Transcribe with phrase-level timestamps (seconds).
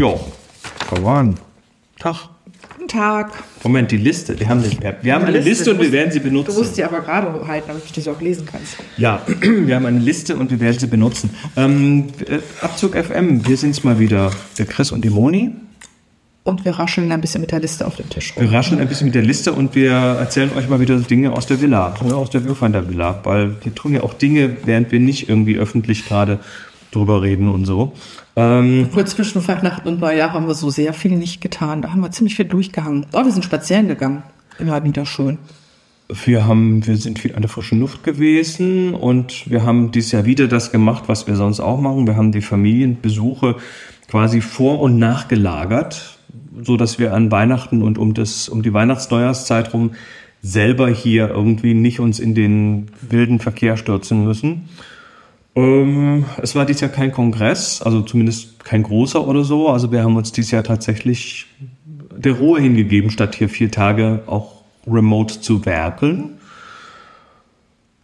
[0.00, 0.18] Jo,
[0.88, 1.34] verloren.
[1.98, 2.16] Tag.
[2.74, 3.32] Guten Tag.
[3.62, 4.40] Moment, die Liste.
[4.40, 6.54] Wir haben, eine, wir haben eine Liste, Liste, und du wir musst- werden sie benutzen.
[6.54, 8.76] Du musst die aber gerade halten, damit du die auch lesen kannst.
[8.96, 11.28] Ja, wir haben eine Liste und wir werden sie benutzen.
[11.54, 14.30] Ähm, äh, Abzug FM, wir sind's mal wieder.
[14.56, 15.50] Der Chris und die Moni.
[16.44, 18.42] Und wir rascheln ein bisschen mit der Liste auf dem Tisch rum.
[18.42, 21.44] Wir raschen ein bisschen mit der Liste und wir erzählen euch mal wieder Dinge aus
[21.44, 24.98] der Villa, oder aus der Viewfinder Villa, weil wir tun ja auch Dinge, während wir
[24.98, 26.38] nicht irgendwie öffentlich gerade
[26.90, 27.92] drüber reden und so.
[28.40, 31.82] Ähm, Nur zwischen Weihnachten und Neujahr haben wir so sehr viel nicht getan.
[31.82, 33.06] Da haben wir ziemlich viel durchgehangen.
[33.12, 34.22] Oh, wir sind spazieren gegangen.
[34.58, 35.38] Immer wieder schön.
[36.24, 40.24] wir haben, wir sind viel an der frischen Luft gewesen und wir haben dieses Jahr
[40.24, 42.06] wieder das gemacht, was wir sonst auch machen.
[42.06, 43.56] Wir haben die Familienbesuche
[44.08, 46.18] quasi vor und nachgelagert,
[46.62, 49.92] so dass wir an Weihnachten und um das, um die Weihnachts-Neujahrszeit rum
[50.42, 54.68] selber hier irgendwie nicht uns in den wilden Verkehr stürzen müssen.
[55.56, 59.68] Ähm, es war dieses Jahr kein Kongress, also zumindest kein großer oder so.
[59.68, 61.46] Also wir haben uns dieses Jahr tatsächlich
[62.16, 66.38] der Ruhe hingegeben, statt hier vier Tage auch remote zu werkeln.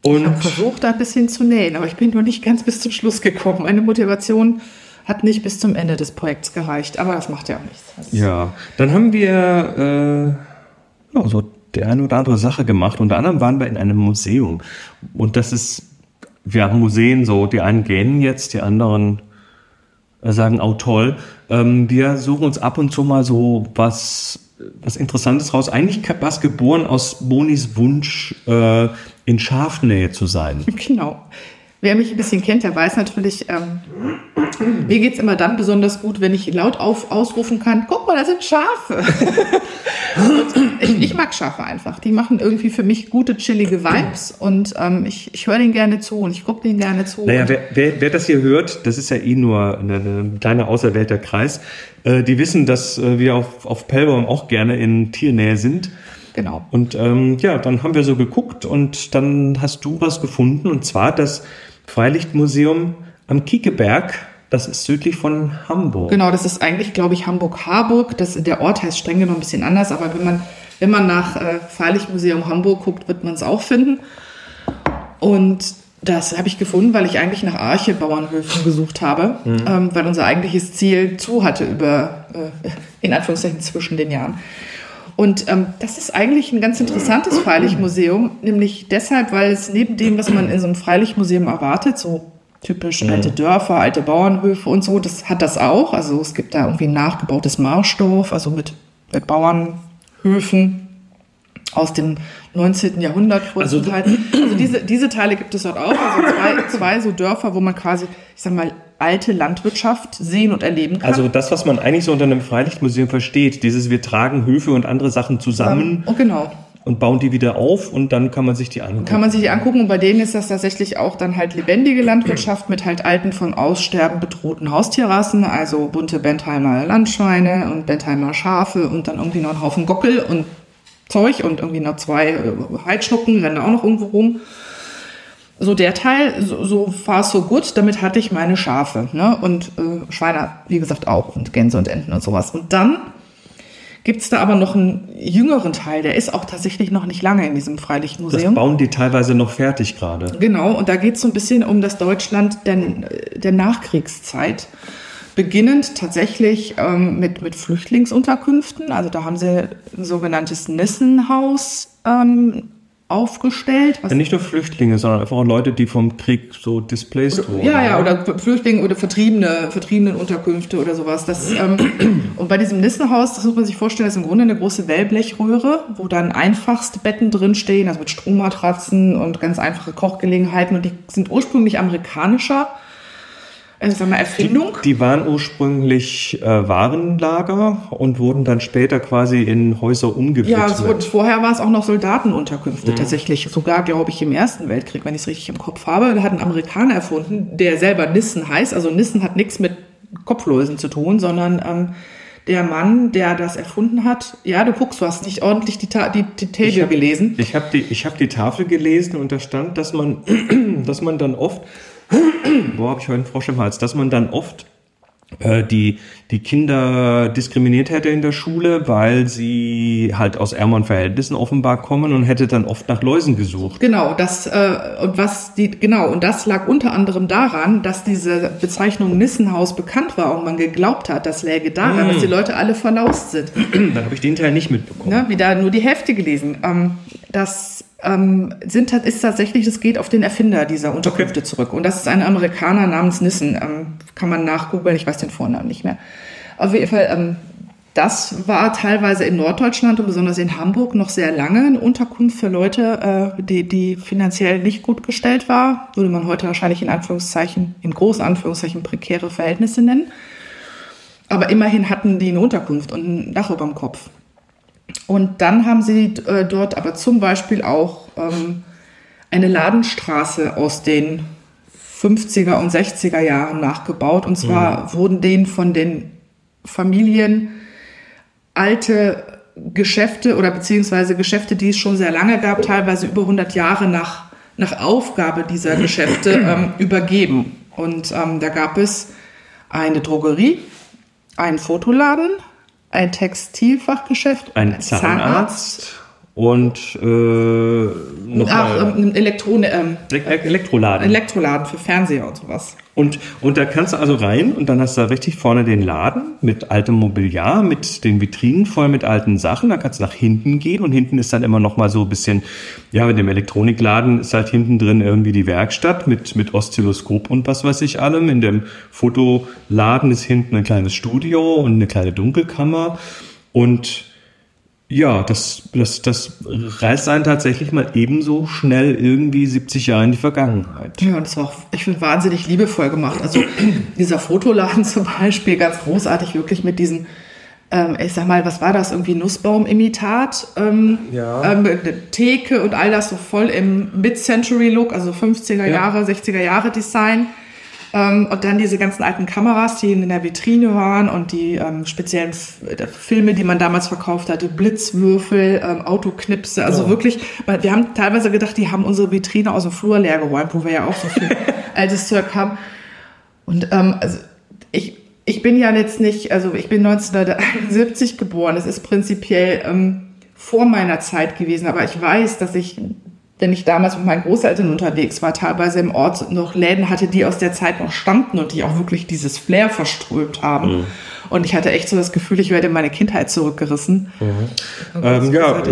[0.03, 2.63] Ich Und habe versucht, da ein bisschen zu nähen, aber ich bin nur nicht ganz
[2.63, 3.63] bis zum Schluss gekommen.
[3.63, 4.61] Meine Motivation
[5.05, 7.93] hat nicht bis zum Ende des Projekts gereicht, aber das macht ja auch nichts.
[7.97, 10.37] Das ja, dann haben wir
[11.13, 11.43] äh, ja, so
[11.75, 13.01] die eine oder andere Sache gemacht.
[13.01, 14.61] Unter anderem waren wir in einem Museum.
[15.15, 15.83] Und das ist,
[16.47, 19.21] wir haben Museen so, die einen gähnen jetzt, die anderen
[20.23, 21.17] äh, sagen, oh toll.
[21.51, 24.39] Ähm, wir suchen uns ab und zu mal so was,
[24.81, 25.69] was Interessantes raus.
[25.69, 28.89] Eigentlich war es geboren aus Monis Wunsch, äh,
[29.25, 30.65] in Schafnähe zu sein.
[30.87, 31.21] Genau.
[31.83, 33.81] Wer mich ein bisschen kennt, der weiß natürlich, ähm,
[34.89, 38.17] mir geht es immer dann besonders gut, wenn ich laut auf, ausrufen kann, guck mal,
[38.17, 39.05] da sind Schafe.
[40.81, 41.99] ich, ich mag Schafe einfach.
[41.99, 46.01] Die machen irgendwie für mich gute, chillige Vibes und ähm, ich, ich höre denen gerne
[46.01, 47.27] zu und ich gucke denen gerne zu.
[47.27, 50.69] Naja, wer, wer, wer das hier hört, das ist ja eh nur eine, eine kleine
[50.69, 51.61] auserwählter Kreis,
[52.05, 55.91] äh, die wissen, dass äh, wir auf, auf Pellbaum auch gerne in Tiernähe sind.
[56.37, 56.65] Genau.
[56.71, 60.85] Und ähm, ja, dann haben wir so geguckt und dann hast du was gefunden und
[60.85, 61.43] zwar das
[61.87, 62.95] Freilichtmuseum
[63.27, 64.15] am Kiekeberg.
[64.51, 66.11] Das ist südlich von Hamburg.
[66.11, 68.17] Genau, das ist eigentlich, glaube ich, Hamburg-Harburg.
[68.17, 70.43] Das- Der Ort heißt streng genommen ein bisschen anders, aber wenn man,
[70.79, 73.99] wenn man nach äh, Freilichtmuseum Hamburg guckt, wird man es auch finden.
[75.19, 80.25] Und das habe ich gefunden, weil ich eigentlich nach Arche-Bauernhöfen gesucht habe, ähm, weil unser
[80.25, 82.69] eigentliches Ziel zu hatte über, äh,
[83.01, 84.39] in Anführungszeichen, zwischen den Jahren.
[85.17, 90.19] Und ähm, das ist eigentlich ein ganz interessantes Freilichtmuseum, nämlich deshalb, weil es neben dem,
[90.19, 92.33] was man in so einem Freilichtmuseum erwartet, so
[92.63, 95.95] typisch alte Dörfer, alte Bauernhöfe und so, das hat das auch.
[95.95, 98.75] Also es gibt da irgendwie ein nachgebautes Marschdorf, also mit,
[99.13, 100.87] mit Bauernhöfen
[101.73, 102.17] aus dem
[102.55, 103.01] 19.
[103.01, 104.07] Jahrhundert größtenteils.
[104.33, 105.91] Also, diese, diese Teile gibt es dort auch.
[105.91, 110.63] Also zwei, zwei so Dörfer, wo man quasi, ich sag mal, alte Landwirtschaft sehen und
[110.63, 111.11] erleben kann.
[111.11, 114.87] Also das, was man eigentlich so unter einem Freilichtmuseum versteht, dieses wir tragen Höfe und
[114.87, 116.51] andere Sachen zusammen oh, genau.
[116.85, 119.05] und bauen die wieder auf und dann kann man sich die angucken.
[119.05, 122.01] Kann man sich die angucken und bei denen ist das tatsächlich auch dann halt lebendige
[122.03, 128.89] Landwirtschaft mit halt alten von Aussterben bedrohten Haustierrassen, also bunte Bentheimer Landschweine und Bentheimer Schafe
[128.89, 130.47] und dann irgendwie noch ein Haufen Gockel und
[131.09, 132.39] Zeug und irgendwie noch zwei äh,
[132.85, 134.41] Heidschnucken rennen auch noch irgendwo rum.
[135.59, 139.39] So der Teil, so, so far so gut, damit hatte ich meine Schafe ne?
[139.41, 142.51] und äh, Schweine, wie gesagt, auch und Gänse und Enten und sowas.
[142.51, 142.99] Und dann
[144.05, 147.55] gibt's da aber noch einen jüngeren Teil, der ist auch tatsächlich noch nicht lange in
[147.55, 148.55] diesem das Freilichtmuseum.
[148.55, 150.37] bauen die teilweise noch fertig gerade.
[150.39, 152.77] Genau, und da geht es so ein bisschen um das Deutschland der,
[153.35, 154.69] der Nachkriegszeit.
[155.35, 158.93] Beginnend tatsächlich ähm, mit, mit Flüchtlingsunterkünften.
[158.93, 162.69] Also da haben sie ein sogenanntes Nissenhaus ähm,
[163.09, 164.01] aufgestellt.
[164.03, 167.65] Was Ja, nicht nur Flüchtlinge, sondern einfach auch Leute, die vom Krieg so displaced wurden.
[167.65, 171.25] Ja, ja, oder Flüchtlinge oder Vertriebene, Vertriebenenunterkünfte oder sowas.
[171.25, 171.77] Das, ähm,
[172.37, 174.89] und bei diesem Nissenhaus, das muss man sich vorstellen, das ist im Grunde eine große
[174.89, 180.77] Wellblechröhre, wo dann einfachste Betten drinstehen, also mit Strommatratzen und ganz einfache Kochgelegenheiten.
[180.77, 182.69] Und die sind ursprünglich amerikanischer
[183.79, 184.77] äh, sagen wir, Erfindung.
[184.85, 190.59] Die waren ursprünglich äh, Warenlager und wurden dann später quasi in Häuser umgewidmet.
[190.59, 193.49] Ja, wurde, vorher war es auch noch Soldatenunterkünfte tatsächlich.
[193.51, 196.15] Sogar, glaube ich, im Ersten Weltkrieg, wenn ich es richtig im Kopf habe.
[196.15, 198.73] Da hat ein Amerikaner erfunden, der selber Nissen heißt.
[198.75, 199.73] Also Nissen hat nichts mit
[200.25, 201.89] Kopflösen zu tun, sondern ähm,
[202.47, 206.09] der Mann, der das erfunden hat, ja, du guckst, du hast nicht ordentlich die, Ta
[206.09, 207.35] die, die Table hab- gelesen.
[207.39, 210.19] Ich habe die, ich hab die Tafel gelesen und da stand, dass man,
[210.87, 211.63] dass man dann oft,
[212.77, 214.67] boah, habe ich heute einen Frosch im Hals, dass man dann oft
[215.41, 215.99] äh, die,
[216.31, 222.13] die Kinder diskriminiert hätte in der Schule, weil sie halt aus ärmeren Verhältnissen offenbar kommen
[222.13, 223.81] und hätte dann oft nach Läusen gesucht.
[223.81, 228.53] Genau, das äh, und was die genau und das lag unter anderem daran, dass diese
[228.61, 232.09] Bezeichnung Nissenhaus bekannt war und man geglaubt hat, das läge daran, mm.
[232.13, 233.51] dass die Leute alle verlaust sind.
[233.73, 235.11] Dann habe ich den Teil nicht mitbekommen.
[235.11, 236.59] Ne, wieder nur die Hälfte gelesen.
[236.63, 236.93] Ähm,
[237.33, 241.49] das ähm, sind, ist tatsächlich, das geht auf den Erfinder dieser Unterkünfte okay.
[241.49, 241.73] zurück.
[241.73, 243.55] Und das ist ein Amerikaner namens Nissen.
[243.55, 245.99] Ähm, kann man nachgoogeln, ich weiß den Vornamen nicht mehr.
[246.59, 247.37] Auf jeden Fall, ähm,
[247.95, 252.49] das war teilweise in Norddeutschland und besonders in Hamburg noch sehr lange eine Unterkunft für
[252.49, 255.89] Leute, äh, die, die finanziell nicht gut gestellt war.
[255.95, 260.13] Würde man heute wahrscheinlich in Anführungszeichen, in großen Anführungszeichen prekäre Verhältnisse nennen.
[261.29, 264.11] Aber immerhin hatten die eine Unterkunft und ein Dach über dem Kopf.
[265.07, 268.65] Und dann haben sie äh, dort aber zum Beispiel auch ähm,
[269.31, 271.25] eine Ladenstraße aus den
[272.01, 274.27] 50er und 60er Jahren nachgebaut.
[274.27, 274.93] Und zwar mhm.
[274.95, 276.11] wurden denen von den
[276.65, 277.51] Familien
[278.55, 283.87] alte Geschäfte oder beziehungsweise Geschäfte, die es schon sehr lange gab, teilweise über 100 Jahre
[283.89, 287.57] nach, nach Aufgabe dieser Geschäfte ähm, übergeben.
[287.75, 289.09] Und ähm, da gab es
[289.69, 290.61] eine Drogerie,
[291.37, 292.31] einen Fotoladen,
[292.97, 296.06] ein Textilfachgeschäft, ein, ein Zahnarzt, Zahnarzt
[296.37, 301.09] und äh, noch Ach, ähm, Elektron ähm, Elektroladen.
[301.09, 302.77] Elektroladen für Fernseher und sowas.
[302.95, 305.81] Und, und da kannst du also rein und dann hast du da richtig vorne den
[305.81, 309.71] Laden mit altem Mobiliar, mit den Vitrinen voll mit alten Sachen.
[309.71, 312.11] Da kannst du nach hinten gehen und hinten ist dann immer noch mal so ein
[312.11, 312.43] bisschen,
[312.93, 317.47] ja, mit dem Elektronikladen ist halt hinten drin irgendwie die Werkstatt mit, mit Oszilloskop und
[317.47, 318.29] was weiß ich allem.
[318.29, 322.99] In dem Fotoladen ist hinten ein kleines Studio und eine kleine Dunkelkammer
[323.53, 324.05] und
[324.89, 330.19] ja, das, das, das reißt einen tatsächlich mal ebenso schnell irgendwie 70 Jahre in die
[330.19, 331.03] Vergangenheit.
[331.03, 333.21] Ja, das war auch, ich finde, wahnsinnig liebevoll gemacht.
[333.21, 333.43] Also
[333.99, 337.07] dieser Fotoladen zum Beispiel, ganz großartig, wirklich mit diesen,
[337.73, 341.53] ähm, ich sag mal, was war das, irgendwie Nussbaum-Imitat, ähm, ja.
[341.53, 341.69] ähm,
[342.13, 346.07] Theke und all das so voll im Mid-Century-Look, also 50er Jahre, ja.
[346.07, 347.27] 60er Jahre Design.
[347.97, 351.87] Ähm, und dann diese ganzen alten Kameras, die in der Vitrine waren und die ähm,
[351.87, 356.89] speziellen F äh, Filme, die man damals verkauft hatte, Blitzwürfel, ähm, Autoknipse, also oh.
[356.91, 360.63] wirklich, wir haben teilweise gedacht, die haben unsere Vitrine aus dem Flur leer geräumt, wo
[360.63, 361.31] wir ja auch so viel
[361.75, 362.59] altes Zeug haben.
[363.47, 364.19] Und ähm, also
[364.73, 370.09] ich, ich bin ja jetzt nicht, also ich bin 1971 geboren, es ist prinzipiell ähm,
[370.35, 372.79] vor meiner Zeit gewesen, aber ich weiß, dass ich
[373.39, 377.25] wenn ich damals mit meinen Großeltern unterwegs war, teilweise im Ort noch Läden hatte, die
[377.25, 380.79] aus der Zeit noch standen und die auch wirklich dieses Flair verströmt haben.
[380.79, 380.87] Mhm.
[381.29, 384.13] Und ich hatte echt so das Gefühl, ich werde in meine Kindheit zurückgerissen.
[384.21, 385.03] Mhm.
[385.03, 385.63] Ähm, ja,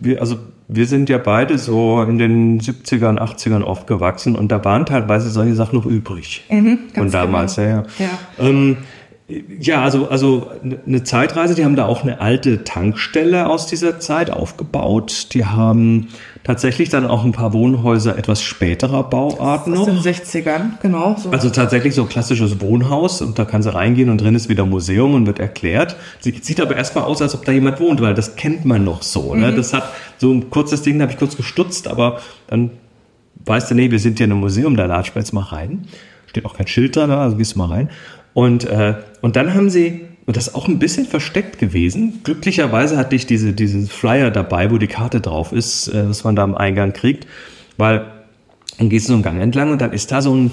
[0.00, 0.36] wir, also
[0.68, 5.54] wir sind ja beide so in den 70ern, 80ern aufgewachsen und da waren teilweise solche
[5.54, 6.44] Sachen noch übrig.
[6.48, 7.68] Mhm, Von damals, genau.
[7.68, 7.84] ja.
[7.98, 8.04] ja.
[8.38, 8.48] ja.
[8.48, 8.76] Ähm,
[9.26, 10.50] ja, also, also
[10.86, 15.28] eine Zeitreise, die haben da auch eine alte Tankstelle aus dieser Zeit aufgebaut.
[15.32, 16.08] Die haben
[16.42, 19.88] tatsächlich dann auch ein paar Wohnhäuser etwas späterer Bauarten noch.
[19.88, 21.16] Aus den 60ern, genau.
[21.18, 21.30] So.
[21.30, 25.14] Also tatsächlich so klassisches Wohnhaus und da kann sie reingehen und drin ist wieder Museum
[25.14, 25.96] und wird erklärt.
[26.20, 29.34] Sieht aber erstmal aus, als ob da jemand wohnt, weil das kennt man noch so.
[29.34, 29.52] Ne?
[29.52, 29.56] Mhm.
[29.56, 29.84] Das hat
[30.18, 32.72] so ein kurzes Ding, da habe ich kurz gestutzt, aber dann
[33.46, 35.86] weißt du, nee, wir sind hier in einem Museum, da latschen wir jetzt mal rein.
[36.26, 37.90] Steht auch kein Schild dran, also gehst du mal rein.
[38.34, 42.96] Und, äh, und dann haben sie, und das ist auch ein bisschen versteckt gewesen, glücklicherweise
[42.96, 46.42] hatte ich diese, diesen Flyer dabei, wo die Karte drauf ist, äh, was man da
[46.42, 47.26] am Eingang kriegt,
[47.76, 48.06] weil
[48.78, 50.50] dann gehst du so einen Gang entlang und dann ist da so ein,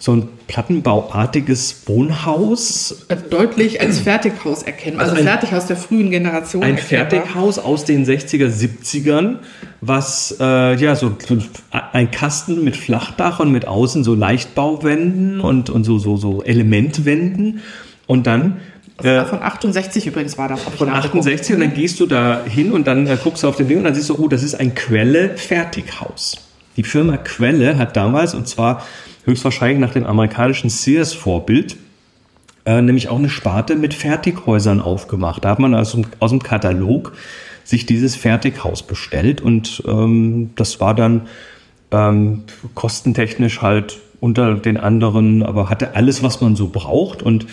[0.00, 3.04] so ein plattenbauartiges Wohnhaus.
[3.08, 4.98] Also deutlich als Fertighaus erkennen.
[4.98, 6.62] Also, also ein Fertighaus der frühen Generation.
[6.62, 9.36] Ein Fertighaus aus den 60er, 70ern,
[9.82, 11.14] was äh, ja so
[11.92, 17.60] ein Kasten mit Flachdach und mit außen so Leichtbauwänden und, und so, so, so Elementwänden.
[18.06, 18.56] Und dann
[19.02, 20.62] äh, von 68 übrigens war das.
[20.62, 23.68] Von 68 und dann gehst du da hin und dann äh, guckst du auf den
[23.68, 26.38] Ding und dann siehst du, oh, das ist ein Quelle-Fertighaus.
[26.78, 28.82] Die Firma Quelle hat damals, und zwar
[29.24, 31.76] höchstwahrscheinlich nach dem amerikanischen Sears-Vorbild,
[32.64, 35.44] äh, nämlich auch eine Sparte mit Fertighäusern aufgemacht.
[35.44, 37.12] Da hat man also aus dem Katalog
[37.64, 41.22] sich dieses Fertighaus bestellt und ähm, das war dann
[41.90, 47.46] ähm, kostentechnisch halt unter den anderen, aber hatte alles, was man so braucht und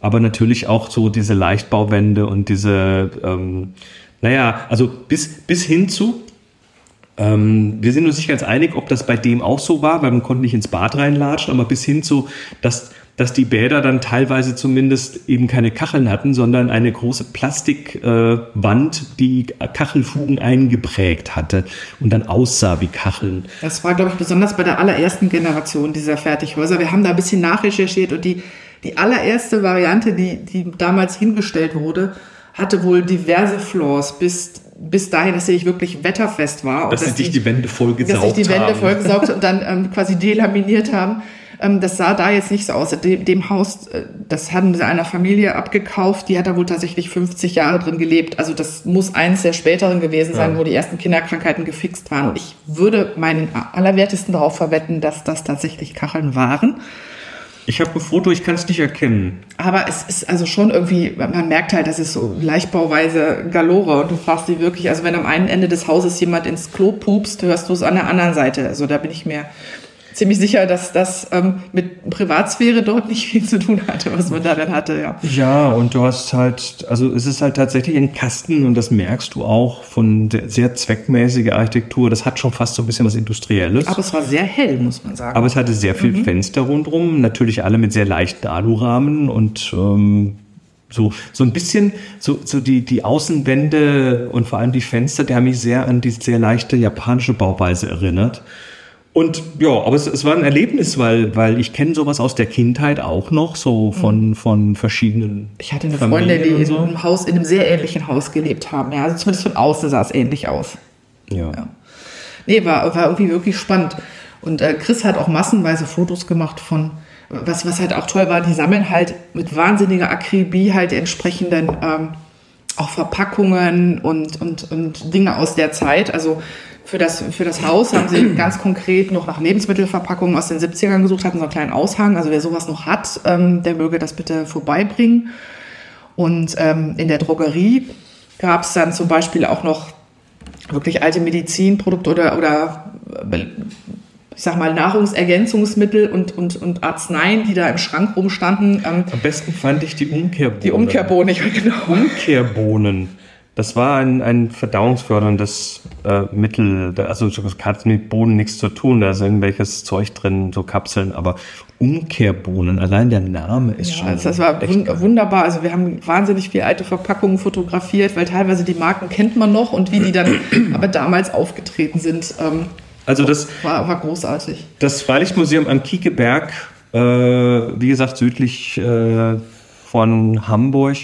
[0.00, 3.74] aber natürlich auch so diese Leichtbauwände und diese, ähm,
[4.20, 6.22] naja, also bis, bis hin zu,
[7.16, 10.10] ähm, wir sind uns nicht ganz einig, ob das bei dem auch so war, weil
[10.10, 12.28] man konnte nicht ins Bad reinlatschen, aber bis hin zu,
[12.60, 18.96] dass, dass die Bäder dann teilweise zumindest eben keine Kacheln hatten, sondern eine große Plastikwand,
[18.96, 21.64] äh, die Kachelfugen eingeprägt hatte
[22.00, 23.44] und dann aussah wie Kacheln.
[23.60, 26.78] Das war, glaube ich, besonders bei der allerersten Generation dieser Fertighäuser.
[26.78, 28.42] Wir haben da ein bisschen nachrecherchiert und die
[28.84, 32.16] Die allererste Variante, die, die damals hingestellt wurde,
[32.52, 34.54] hatte wohl diverse Flaws, bis,
[34.90, 36.90] bis dahin, dass sie nicht wirklich wetterfest war.
[36.90, 38.28] Dass, dass sie dich die Wände vollgesaugt haben.
[38.28, 41.22] Dass sich die Wände vollgesaugt und dann ähm, quasi delaminiert haben.
[41.60, 42.90] Ähm, das sah da jetzt nicht so aus.
[42.90, 47.10] Dem, dem Haus, äh, das haben sie einer Familie abgekauft, die hat da wohl tatsächlich
[47.10, 48.40] 50 Jahre drin gelebt.
[48.40, 50.58] Also das muss eins der späteren gewesen sein, ja.
[50.58, 52.30] wo die ersten Kinderkrankheiten gefixt waren.
[52.30, 56.80] Und ich würde meinen Allerwertesten darauf verwetten, dass das tatsächlich Kacheln waren.
[57.66, 59.44] Ich habe ein Foto, ich kann es nicht erkennen.
[59.56, 64.10] Aber es ist also schon irgendwie, man merkt halt, das ist so Leichtbauweise Galore und
[64.10, 67.42] du fragst dich wirklich, also wenn am einen Ende des Hauses jemand ins Klo pupst,
[67.42, 68.66] hörst du es an der anderen Seite.
[68.66, 69.46] Also da bin ich mir
[70.14, 74.42] ziemlich sicher, dass das ähm, mit Privatsphäre dort nicht viel zu tun hatte, was man
[74.42, 75.18] da dann hatte, ja.
[75.22, 79.34] Ja, und du hast halt, also es ist halt tatsächlich ein Kasten und das merkst
[79.34, 82.10] du auch von der sehr zweckmäßige Architektur.
[82.10, 83.86] Das hat schon fast so ein bisschen was Industrielles.
[83.86, 85.36] Aber es war sehr hell, muss man sagen.
[85.36, 86.24] Aber es hatte sehr viel mhm.
[86.24, 90.36] Fenster rundherum, natürlich alle mit sehr leichten Alurahmen und ähm,
[90.92, 95.34] so, so ein bisschen, so, so die, die Außenwände und vor allem die Fenster, die
[95.34, 98.42] haben mich sehr an die sehr leichte japanische Bauweise erinnert.
[99.14, 102.46] Und ja, aber es, es war ein Erlebnis, weil, weil ich kenne sowas aus der
[102.46, 104.34] Kindheit auch noch, so von, mhm.
[104.34, 105.50] von verschiedenen.
[105.58, 106.76] Ich hatte eine Familien Freundin, die so.
[106.76, 108.90] in einem Haus, in einem sehr ähnlichen Haus gelebt haben.
[108.92, 110.78] Ja, also zumindest von außen sah es ähnlich aus.
[111.30, 111.52] Ja.
[111.52, 111.68] ja.
[112.46, 113.96] Nee, war, war irgendwie wirklich spannend.
[114.40, 116.92] Und äh, Chris hat auch massenweise Fotos gemacht von,
[117.28, 122.08] was, was halt auch toll war, die sammeln halt mit wahnsinniger Akribie halt entsprechenden ähm,
[122.76, 126.12] auch Verpackungen und, und, und Dinge aus der Zeit.
[126.12, 126.42] Also
[126.92, 131.00] für das, für das Haus haben sie ganz konkret noch nach Lebensmittelverpackungen aus den 70ern
[131.00, 132.18] gesucht, hatten so einen kleinen Aushang.
[132.18, 135.30] Also wer sowas noch hat, ähm, der möge das bitte vorbeibringen.
[136.16, 137.86] Und ähm, in der Drogerie
[138.38, 139.94] gab es dann zum Beispiel auch noch
[140.70, 142.92] wirklich alte Medizinprodukte oder, oder
[144.36, 148.82] ich sag mal, Nahrungsergänzungsmittel und, und, und Arzneien, die da im Schrank rumstanden.
[148.86, 150.60] Ähm, Am besten fand ich die Umkehrbohnen.
[150.60, 151.74] Die Umkehrbohnen, genau.
[151.88, 153.08] Umkehrbohnen.
[153.54, 159.02] Das war ein, ein verdauungsförderndes äh, Mittel, also das hat mit Bohnen nichts zu tun,
[159.02, 161.36] da ist irgendwelches Zeug drin, so Kapseln, aber
[161.78, 164.08] Umkehrbohnen, allein der Name ist ja, schon.
[164.08, 165.00] Also das war wun geil.
[165.00, 165.44] wunderbar.
[165.44, 169.74] Also wir haben wahnsinnig viele alte Verpackungen fotografiert, weil teilweise die Marken kennt man noch
[169.74, 170.40] und wie die dann
[170.72, 172.34] aber damals aufgetreten sind.
[172.40, 172.66] Ähm,
[173.04, 174.64] also das war, war großartig.
[174.78, 176.52] Das Freilichtmuseum am Kiekeberg,
[176.94, 179.36] äh, wie gesagt, südlich äh,
[179.84, 180.96] von Hamburg,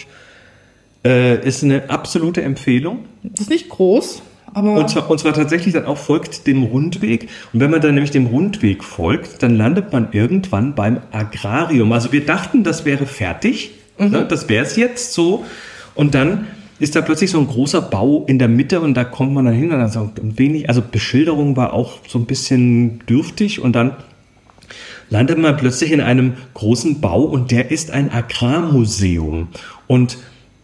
[1.05, 3.05] äh, ist eine absolute Empfehlung.
[3.23, 4.23] Das ist nicht groß,
[4.55, 4.75] aber.
[4.75, 7.29] Und zwar, und zwar tatsächlich dann auch folgt dem Rundweg.
[7.53, 11.93] Und wenn man dann nämlich dem Rundweg folgt, dann landet man irgendwann beim Agrarium.
[11.93, 13.73] Also wir dachten, das wäre fertig.
[13.99, 14.11] Mhm.
[14.11, 14.27] Ne?
[14.29, 15.45] Das wäre es jetzt so.
[15.95, 16.47] Und dann
[16.79, 19.55] ist da plötzlich so ein großer Bau in der Mitte und da kommt man dann
[19.55, 23.75] hin und dann so ein wenig, also Beschilderung war auch so ein bisschen dürftig und
[23.75, 23.97] dann
[25.11, 29.49] landet man plötzlich in einem großen Bau und der ist ein Agrarmuseum.
[29.87, 30.19] Und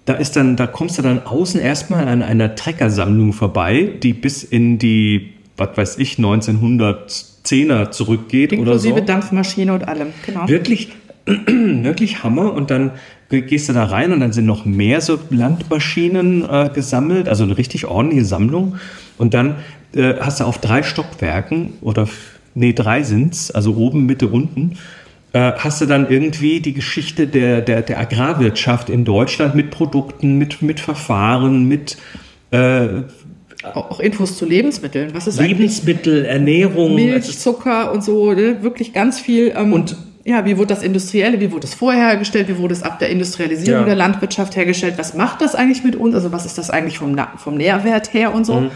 [0.04, 4.42] da ist dann, da kommst du dann außen erstmal an einer Treckersammlung vorbei, die bis
[4.42, 8.88] in die, was weiß ich, 1910er zurückgeht Inklusive oder so.
[8.88, 10.46] Inklusive Dampfmaschine und allem, genau.
[10.46, 10.90] Wirklich,
[11.26, 12.52] wirklich Hammer.
[12.52, 12.92] Und dann
[13.30, 17.56] gehst du da rein und dann sind noch mehr so Landmaschinen äh, gesammelt, also eine
[17.56, 18.76] richtig ordentliche Sammlung.
[19.16, 19.56] Und dann
[19.94, 22.08] äh, hast du auf drei Stockwerken oder
[22.54, 24.76] nee, drei sind's, also oben, Mitte, unten,
[25.40, 30.62] hast du dann irgendwie die Geschichte der, der, der Agrarwirtschaft in Deutschland mit Produkten, mit,
[30.62, 31.96] mit Verfahren, mit
[32.52, 33.02] äh,
[33.72, 35.14] auch Infos zu Lebensmitteln.
[35.14, 38.62] Was ist Lebensmittel, Ernährung, Milch, Zucker und so, ne?
[38.62, 39.54] wirklich ganz viel.
[39.56, 42.82] Ähm, und ja, wie wurde das Industrielle, wie wurde es vorher hergestellt, wie wurde es
[42.82, 43.86] ab der Industrialisierung ja.
[43.86, 47.16] der Landwirtschaft hergestellt, was macht das eigentlich mit uns, also was ist das eigentlich vom,
[47.36, 48.60] vom Nährwert her und so.
[48.60, 48.70] Mhm.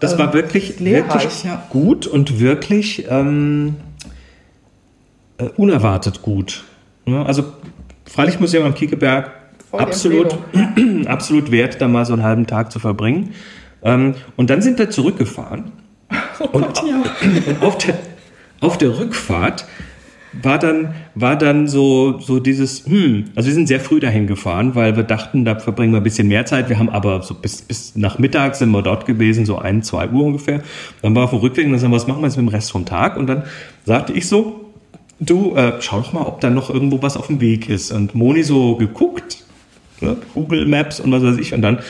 [0.00, 1.64] Das war ähm, wirklich, wirklich ja.
[1.70, 3.76] gut und wirklich ähm,
[5.38, 6.64] äh, unerwartet gut.
[7.06, 7.44] Ja, also
[8.04, 9.30] Freilichtmuseum am Kiekeberg,
[9.72, 10.38] absolut,
[11.06, 13.34] absolut wert, da mal so einen halben Tag zu verbringen.
[13.82, 15.72] Ähm, und dann sind wir zurückgefahren.
[16.38, 17.02] Oh und, ja.
[17.48, 17.94] und auf, der,
[18.60, 19.64] auf der Rückfahrt
[20.42, 24.74] war dann, war dann so, so dieses, hm, also wir sind sehr früh dahin gefahren,
[24.74, 26.68] weil wir dachten, da verbringen wir ein bisschen mehr Zeit.
[26.68, 30.08] Wir haben aber so bis, bis nach Mittag sind wir dort gewesen, so ein, zwei
[30.10, 30.62] Uhr ungefähr.
[31.02, 32.54] Dann war auf dem Rückweg und dann sagen wir, was machen wir jetzt mit dem
[32.54, 33.16] Rest vom Tag?
[33.16, 33.44] Und dann
[33.84, 34.65] sagte ich so,
[35.20, 37.92] du, äh, schau doch mal, ob da noch irgendwo was auf dem Weg ist.
[37.92, 39.44] Und Moni so geguckt,
[40.00, 41.80] ne, Google Maps und was weiß ich, und dann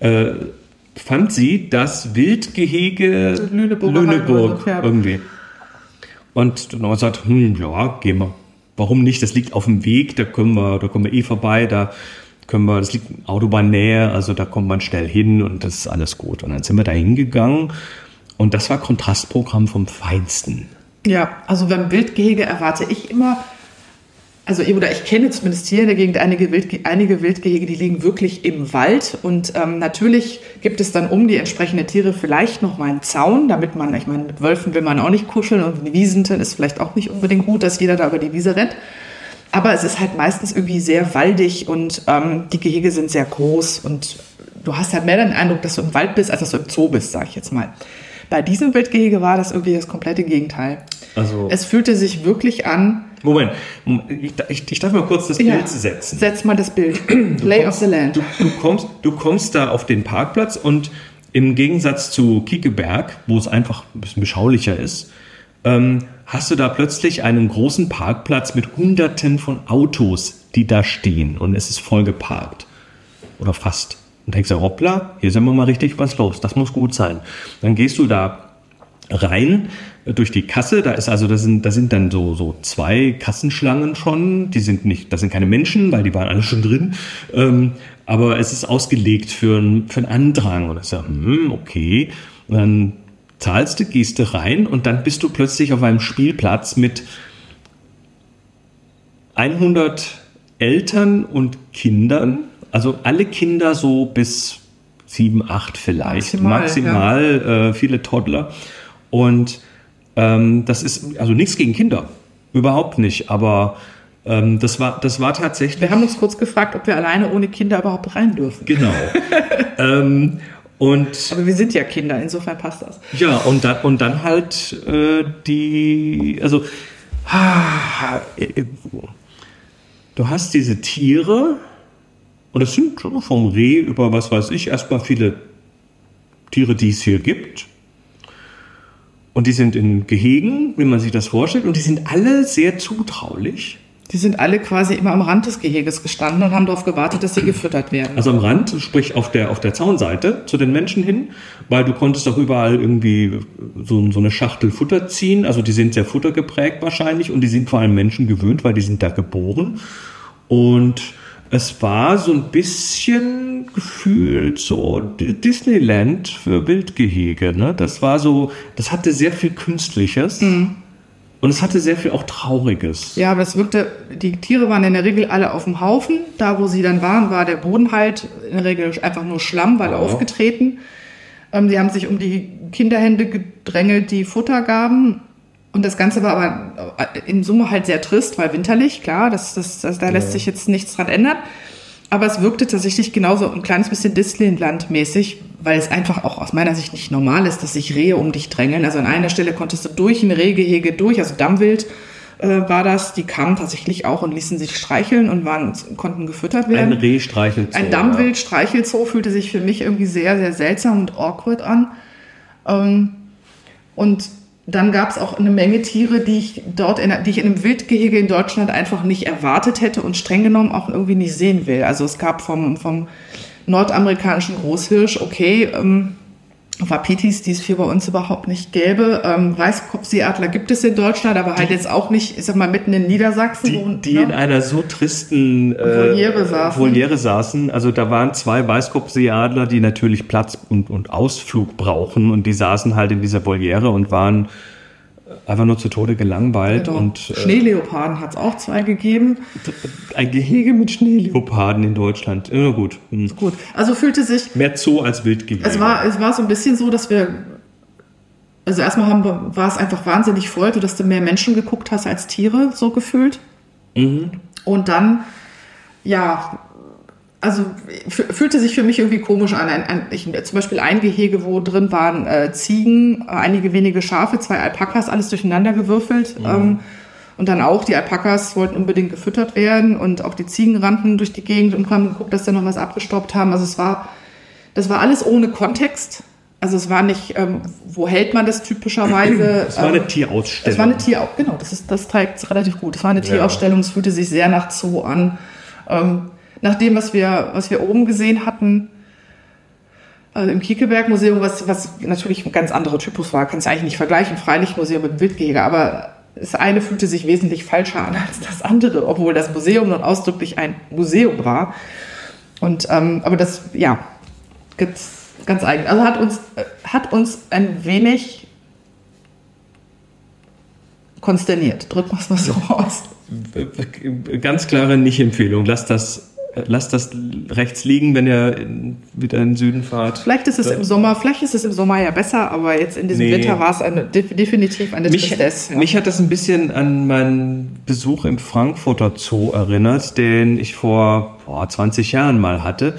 [0.00, 0.32] äh,
[0.94, 5.20] fand sie das Wildgehege Lüneburg, Lüneburg irgendwie.
[6.34, 8.34] Und dann haben wir gesagt, hm, ja, gehen wir.
[8.76, 9.22] Warum nicht?
[9.22, 11.92] Das liegt auf dem Weg, da können wir, da kommen wir eh vorbei, da
[12.46, 15.86] können wir, das liegt in Autobahnnähe, also da kommt man schnell hin und das ist
[15.86, 16.42] alles gut.
[16.42, 17.72] Und dann sind wir da hingegangen
[18.36, 20.68] und das war Kontrastprogramm vom Feinsten.
[21.06, 23.44] Ja, also beim Wildgehege erwarte ich immer
[24.46, 28.04] also oder ich kenne zumindest hier in der Gegend einige, Wild, einige Wildgehege, die liegen
[28.04, 32.78] wirklich im Wald und ähm, natürlich gibt es dann um die entsprechenden Tiere vielleicht noch
[32.78, 35.92] mal einen Zaun, damit man, ich meine, mit Wölfen will man auch nicht kuscheln und
[35.92, 38.76] Wiesenten ist vielleicht auch nicht unbedingt gut, dass jeder da über die Wiese rennt.
[39.50, 43.80] Aber es ist halt meistens irgendwie sehr waldig und ähm, die Gehege sind sehr groß
[43.80, 44.16] und
[44.62, 46.68] du hast halt mehr den Eindruck, dass du im Wald bist, als dass du im
[46.68, 47.72] Zoo bist, sag ich jetzt mal.
[48.28, 50.78] Bei diesem Wildgehege war das irgendwie das komplette Gegenteil.
[51.14, 53.04] Also es fühlte sich wirklich an.
[53.22, 53.52] Moment,
[54.08, 56.18] ich, ich, ich darf mal kurz das ja, Bild setzen.
[56.18, 57.00] Setz mal das Bild.
[57.42, 58.16] Lay kommst, of the Land.
[58.16, 60.90] Du, du, kommst, du kommst da auf den Parkplatz und
[61.32, 65.10] im Gegensatz zu Kiekeberg, wo es einfach ein bisschen beschaulicher ist,
[65.64, 71.38] ähm, hast du da plötzlich einen großen Parkplatz mit Hunderten von Autos, die da stehen
[71.38, 72.66] und es ist voll geparkt.
[73.38, 73.98] Oder fast.
[74.26, 77.20] Und denkst du, hoppla, hier sind wir mal richtig was los, das muss gut sein.
[77.62, 78.46] Dann gehst du da
[79.10, 79.68] rein
[80.04, 83.12] äh, durch die Kasse, da ist also, da sind, da sind dann so, so zwei
[83.12, 86.94] Kassenschlangen schon, die sind nicht, das sind keine Menschen, weil die waren alle schon drin,
[87.32, 87.72] ähm,
[88.04, 90.70] aber es ist ausgelegt für, ein, für einen Andrang.
[90.70, 92.10] Und ich sage, hm, okay,
[92.48, 92.92] und dann
[93.38, 97.02] zahlst du, gehst du rein und dann bist du plötzlich auf einem Spielplatz mit
[99.34, 100.22] 100
[100.58, 102.38] Eltern und Kindern,
[102.72, 104.60] also alle Kinder so bis
[105.06, 107.68] sieben, acht vielleicht, maximal, maximal ja.
[107.68, 108.52] äh, viele Toddler.
[109.10, 109.60] Und
[110.16, 112.08] ähm, das ist also nichts gegen Kinder,
[112.52, 113.76] überhaupt nicht, aber
[114.24, 115.80] ähm, das, war, das war tatsächlich.
[115.80, 118.64] Wir haben uns kurz gefragt, ob wir alleine ohne Kinder überhaupt rein dürfen.
[118.66, 118.92] Genau.
[119.78, 120.40] ähm,
[120.78, 123.00] und, Aber wir sind ja Kinder, insofern passt das.
[123.18, 126.64] Ja, und dann, und dann halt äh, die, also
[127.26, 128.64] ah, äh,
[130.16, 131.56] du hast diese Tiere,
[132.56, 135.34] und es sind vom Reh über was weiß ich, erstmal viele
[136.50, 137.66] Tiere, die es hier gibt.
[139.34, 142.78] Und die sind in Gehegen, wie man sich das vorstellt, und die sind alle sehr
[142.78, 143.76] zutraulich.
[144.10, 147.34] Die sind alle quasi immer am Rand des Geheges gestanden und haben darauf gewartet, dass
[147.34, 148.16] sie gefüttert werden.
[148.16, 151.28] Also am Rand, sprich auf der, auf der Zaunseite zu den Menschen hin,
[151.68, 153.40] weil du konntest auch überall irgendwie
[153.84, 155.44] so, so eine Schachtel Futter ziehen.
[155.44, 158.80] Also die sind sehr futtergeprägt wahrscheinlich und die sind vor allem Menschen gewöhnt, weil die
[158.80, 159.78] sind da geboren.
[160.48, 161.02] Und
[161.50, 167.52] es war so ein bisschen gefühlt so Disneyland für Wildgehege.
[167.56, 167.74] Ne?
[167.74, 170.40] Das war so, das hatte sehr viel Künstliches.
[170.40, 170.76] Mhm.
[171.40, 173.14] Und es hatte sehr viel auch Trauriges.
[173.16, 176.20] Ja, aber es wirkte, die Tiere waren in der Regel alle auf dem Haufen.
[176.38, 179.78] Da, wo sie dann waren, war der Boden halt in der Regel einfach nur Schlamm,
[179.78, 179.96] weil ja.
[179.96, 180.78] aufgetreten.
[181.52, 185.20] Ähm, sie haben sich um die Kinderhände gedrängelt, die Futter gaben.
[185.76, 189.82] Und das Ganze war aber in Summe halt sehr trist, weil winterlich, klar, das, das,
[189.82, 191.36] das da lässt sich jetzt nichts dran ändern.
[192.08, 196.74] Aber es wirkte tatsächlich genauso ein kleines bisschen Disneyland-mäßig, weil es einfach auch aus meiner
[196.74, 198.86] Sicht nicht normal ist, dass sich Rehe um dich drängeln.
[198.86, 201.86] Also an einer Stelle konntest du durch ein Rehgehege durch, also Dammwild
[202.38, 203.12] äh, war das.
[203.12, 206.94] Die kamen tatsächlich auch und ließen sich streicheln und waren, konnten gefüttert werden.
[206.94, 207.78] Ein Rehstreichelzoo.
[207.78, 211.88] Ein Dammwild-Streichelzoo fühlte sich für mich irgendwie sehr, sehr seltsam und awkward an.
[212.66, 213.10] Ähm,
[213.94, 214.30] und
[214.66, 217.62] dann gab es auch eine Menge Tiere, die ich dort, in, die ich in einem
[217.62, 221.84] Wildgehege in Deutschland einfach nicht erwartet hätte und streng genommen auch irgendwie nicht sehen will.
[221.84, 223.06] Also es gab vom, vom
[223.66, 226.16] nordamerikanischen Großhirsch, okay, ähm,
[226.78, 229.22] Wapitis, die es hier bei uns überhaupt nicht gäbe.
[229.24, 232.92] Ähm, Weißkopfseeadler gibt es in Deutschland, aber halt jetzt auch nicht, ich sag mal, mitten
[232.92, 233.70] in Niedersachsen.
[233.70, 234.22] Die, wo, die ne?
[234.22, 236.80] in einer so tristen äh, Voliere, saßen.
[236.80, 237.70] Voliere saßen.
[237.70, 242.94] Also da waren zwei Weißkopfseeadler, die natürlich Platz und, und Ausflug brauchen und die saßen
[242.94, 244.48] halt in dieser Voliere und waren
[245.46, 246.84] einfach nur zu Tode gelangweilt.
[246.84, 246.98] Genau.
[246.98, 249.38] Und, äh, Schneeleoparden hat es auch zwei gegeben.
[250.14, 252.48] Ein Gehege mit Schneeleoparden in Deutschland.
[252.48, 252.98] Ja, gut.
[253.10, 253.34] Hm.
[253.36, 253.54] Gut.
[253.74, 254.54] Also fühlte sich.
[254.54, 255.68] Mehr Zoo als Wildgehege.
[255.68, 257.28] Es war, es war so ein bisschen so, dass wir.
[258.64, 262.26] Also erstmal haben, war es einfach wahnsinnig voll, dass du mehr Menschen geguckt hast als
[262.26, 263.38] Tiere, so gefühlt.
[263.94, 264.32] Mhm.
[264.64, 265.20] Und dann,
[266.02, 266.58] ja,
[267.40, 267.64] also
[268.08, 269.68] fühlte sich für mich irgendwie komisch an.
[269.68, 274.38] Ein, ein, ich, zum Beispiel ein Gehege, wo drin waren äh, Ziegen, einige wenige Schafe,
[274.38, 276.40] zwei Alpakas, alles durcheinander gewürfelt.
[276.40, 276.46] Mhm.
[276.46, 276.78] Ähm,
[277.36, 281.32] und dann auch, die Alpakas wollten unbedingt gefüttert werden und auch die Ziegen rannten durch
[281.32, 283.52] die Gegend und haben geguckt, dass sie noch was abgestoppt haben.
[283.52, 284.08] Also es war,
[284.72, 286.22] das war alles ohne Kontext.
[286.60, 289.66] Also es war nicht, ähm, wo hält man das typischerweise?
[289.68, 290.72] Es war eine ähm, Tierausstellung.
[290.72, 292.96] Es war eine Tierausstellung, genau, das, ist, das zeigt relativ gut.
[292.96, 295.36] Es war eine Tierausstellung, es fühlte sich sehr nach Zoo an.
[295.88, 298.90] Ähm, nach dem, was wir, was wir oben gesehen hatten,
[300.34, 303.96] also im Kiekeberg-Museum, was, was natürlich ein ganz anderer Typus war, kann es eigentlich nicht
[303.96, 308.60] vergleichen, Freilichtmuseum mit dem Wildgehege, aber das eine fühlte sich wesentlich falscher an als das
[308.60, 311.74] andere, obwohl das Museum nun ausdrücklich ein Museum war.
[312.60, 313.98] Und, ähm, aber das, ja,
[314.76, 315.10] ganz,
[315.46, 315.86] ganz eigen.
[315.86, 316.40] Also hat uns,
[316.84, 318.46] hat uns ein wenig
[321.22, 321.86] konsterniert.
[321.88, 323.04] Drücken wir es mal so aus.
[324.40, 325.64] ganz klare Nicht-Empfehlung.
[325.64, 326.35] Lasst das
[326.66, 327.10] lasst das
[327.50, 328.56] rechts liegen, wenn ihr
[329.12, 330.18] wieder in den Süden fahrt.
[330.18, 333.08] Vielleicht ist es im Sommer, vielleicht ist es im Sommer ja besser, aber jetzt in
[333.08, 333.32] diesem nee.
[333.32, 335.74] Winter war es eine, definitiv eine mich, Tristesse.
[335.74, 335.78] Ja.
[335.78, 341.36] Mich hat das ein bisschen an meinen Besuch im Frankfurter Zoo erinnert, den ich vor
[341.44, 342.94] boah, 20 Jahren mal hatte.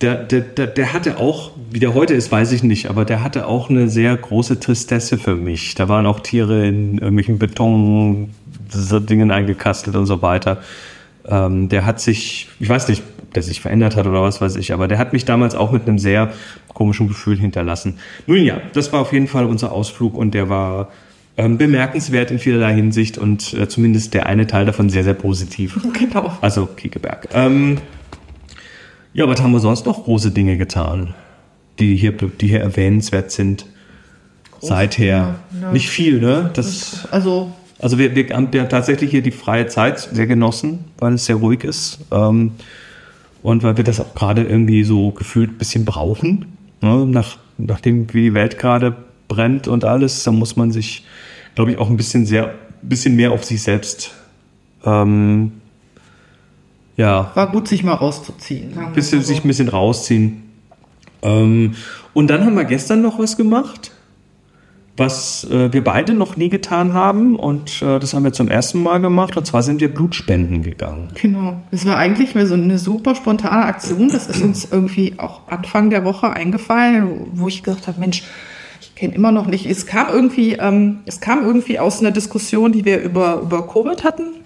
[0.00, 3.22] Der, der, der, der hatte auch, wie der heute ist, weiß ich nicht, aber der
[3.22, 5.74] hatte auch eine sehr große Tristesse für mich.
[5.74, 8.30] Da waren auch Tiere in irgendwelchen Beton
[8.72, 10.58] Dingen eingekastelt und so weiter.
[11.28, 14.56] Ähm, der hat sich, ich weiß nicht, ob der sich verändert hat oder was weiß
[14.56, 16.32] ich, aber der hat mich damals auch mit einem sehr
[16.72, 17.98] komischen Gefühl hinterlassen.
[18.26, 20.88] Nun ja, das war auf jeden Fall unser Ausflug und der war
[21.36, 25.78] ähm, bemerkenswert in vielerlei Hinsicht und äh, zumindest der eine Teil davon sehr, sehr positiv.
[25.92, 26.36] Genau.
[26.40, 27.28] Also Kiekeberg.
[27.32, 27.78] Ähm,
[29.12, 31.14] ja, was haben wir sonst noch große Dinge getan,
[31.78, 33.66] die hier, die hier erwähnenswert sind?
[34.58, 35.06] Groß, seither.
[35.52, 35.72] Ja, ja.
[35.72, 36.50] Nicht viel, ne?
[36.54, 41.14] Das, also also wir, wir haben ja tatsächlich hier die freie Zeit sehr genossen, weil
[41.14, 41.98] es sehr ruhig ist.
[42.10, 42.52] Ähm,
[43.42, 46.46] und weil wir das auch gerade irgendwie so gefühlt ein bisschen brauchen.
[46.80, 47.06] Ne?
[47.06, 48.96] Nach, nachdem wie die Welt gerade
[49.28, 51.04] brennt und alles, da muss man sich,
[51.54, 54.12] glaube ich, auch ein bisschen sehr, bisschen mehr auf sich selbst
[54.84, 55.52] ähm,
[56.96, 57.30] ja.
[57.34, 58.76] War gut, sich mal rauszuziehen.
[58.94, 59.26] Bisschen, so.
[59.26, 60.42] Sich ein bisschen rausziehen.
[61.22, 61.74] Ähm,
[62.14, 63.92] und dann haben wir gestern noch was gemacht
[64.98, 68.82] was äh, wir beide noch nie getan haben und äh, das haben wir zum ersten
[68.82, 71.08] Mal gemacht und zwar sind wir Blutspenden gegangen.
[71.14, 75.90] Genau, das war eigentlich so eine super spontane Aktion, das ist uns irgendwie auch Anfang
[75.90, 78.24] der Woche eingefallen, wo ich gedacht habe, Mensch,
[78.80, 82.72] ich kenne immer noch nicht, es kam irgendwie, ähm, es kam irgendwie aus einer Diskussion,
[82.72, 84.37] die wir über, über Covid hatten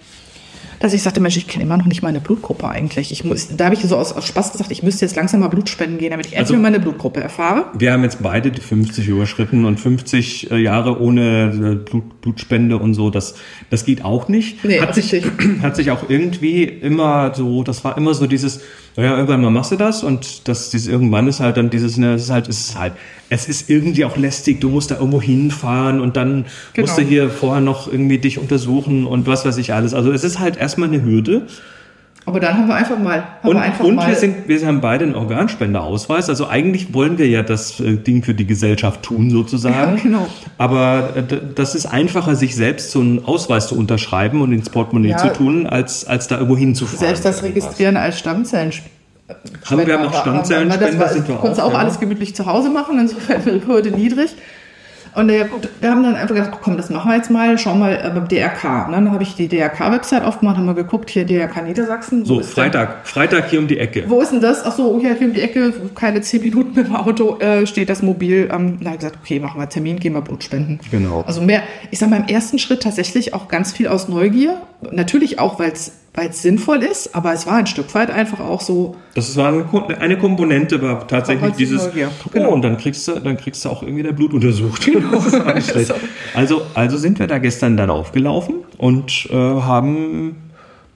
[0.83, 3.13] dass ich sagte, Mensch, ich kenne immer noch nicht meine Blutgruppe eigentlich.
[3.13, 5.47] Ich muss, da habe ich so aus, aus, Spaß gesagt, ich müsste jetzt langsam mal
[5.47, 7.67] Blut spenden gehen, damit ich endlich also, meine Blutgruppe erfahre.
[7.73, 12.77] Wir haben jetzt beide die 50 überschritten und 50 äh, Jahre ohne äh, Blut, Blutspende
[12.77, 13.35] und so, das,
[13.69, 14.65] das geht auch nicht.
[14.65, 15.15] Nee, hat, sich,
[15.61, 18.59] hat sich auch irgendwie immer so, das war immer so dieses,
[18.97, 22.15] naja, irgendwann mal machst du das und das, dieses irgendwann ist halt dann dieses, ne,
[22.15, 22.91] es ist halt, es ist halt,
[23.29, 26.87] es ist irgendwie auch lästig, du musst da irgendwo hinfahren und dann genau.
[26.87, 29.93] musst du hier vorher noch irgendwie dich untersuchen und was weiß ich alles.
[29.93, 31.47] Also es ist halt erstmal eine Hürde.
[32.25, 33.21] Aber dann haben wir einfach mal.
[33.21, 36.29] Haben und wir, einfach und mal wir, sind, wir haben beide einen Organspenderausweis.
[36.29, 39.97] Also eigentlich wollen wir ja das äh, Ding für die Gesellschaft tun, sozusagen.
[39.97, 40.27] Ja, genau.
[40.57, 45.09] Aber äh, das ist einfacher, sich selbst so einen Ausweis zu unterschreiben und ins Portemonnaie
[45.09, 46.99] ja, zu tun, als, als da irgendwo hinzufahren.
[46.99, 48.71] Selbst das Registrieren als Stammzellen
[49.65, 51.41] haben wir auch Stammzellenspender, das sind wir auch.
[51.41, 54.35] Konntest auch alles gemütlich zu Hause machen, insofern Hürde niedrig.
[55.15, 57.75] Und ja, gut, wir haben dann einfach gesagt, komm, das machen wir jetzt mal, schau
[57.75, 58.89] mal äh, beim DRK.
[58.89, 58.95] Ne?
[58.95, 62.25] Dann habe ich die DRK-Website aufgemacht, haben wir geguckt, hier DRK Niedersachsen.
[62.25, 64.05] So, Freitag, Freitag hier um die Ecke.
[64.07, 64.65] Wo ist denn das?
[64.65, 67.89] Ach so, hier, hier um die Ecke, keine zehn Minuten mit dem Auto äh, steht
[67.89, 68.49] das Mobil.
[68.51, 70.79] Ähm, da habe ich gesagt, okay, machen wir Termin, gehen wir Blut spenden.
[70.89, 71.23] Genau.
[71.27, 74.61] Also mehr, ich sage mal im ersten Schritt tatsächlich auch ganz viel aus Neugier.
[74.91, 78.39] Natürlich auch, weil es weil es sinnvoll ist, aber es war ein Stück weit einfach
[78.39, 78.95] auch so.
[79.15, 79.51] Das war
[79.99, 81.89] eine, Komponente, war tatsächlich dieses.
[82.31, 82.49] Genau.
[82.49, 84.83] Oh, und dann kriegst du, dann kriegst du auch irgendwie der Blut untersucht.
[84.93, 85.17] Genau.
[86.35, 90.35] also, also sind wir da gestern dann aufgelaufen und äh, haben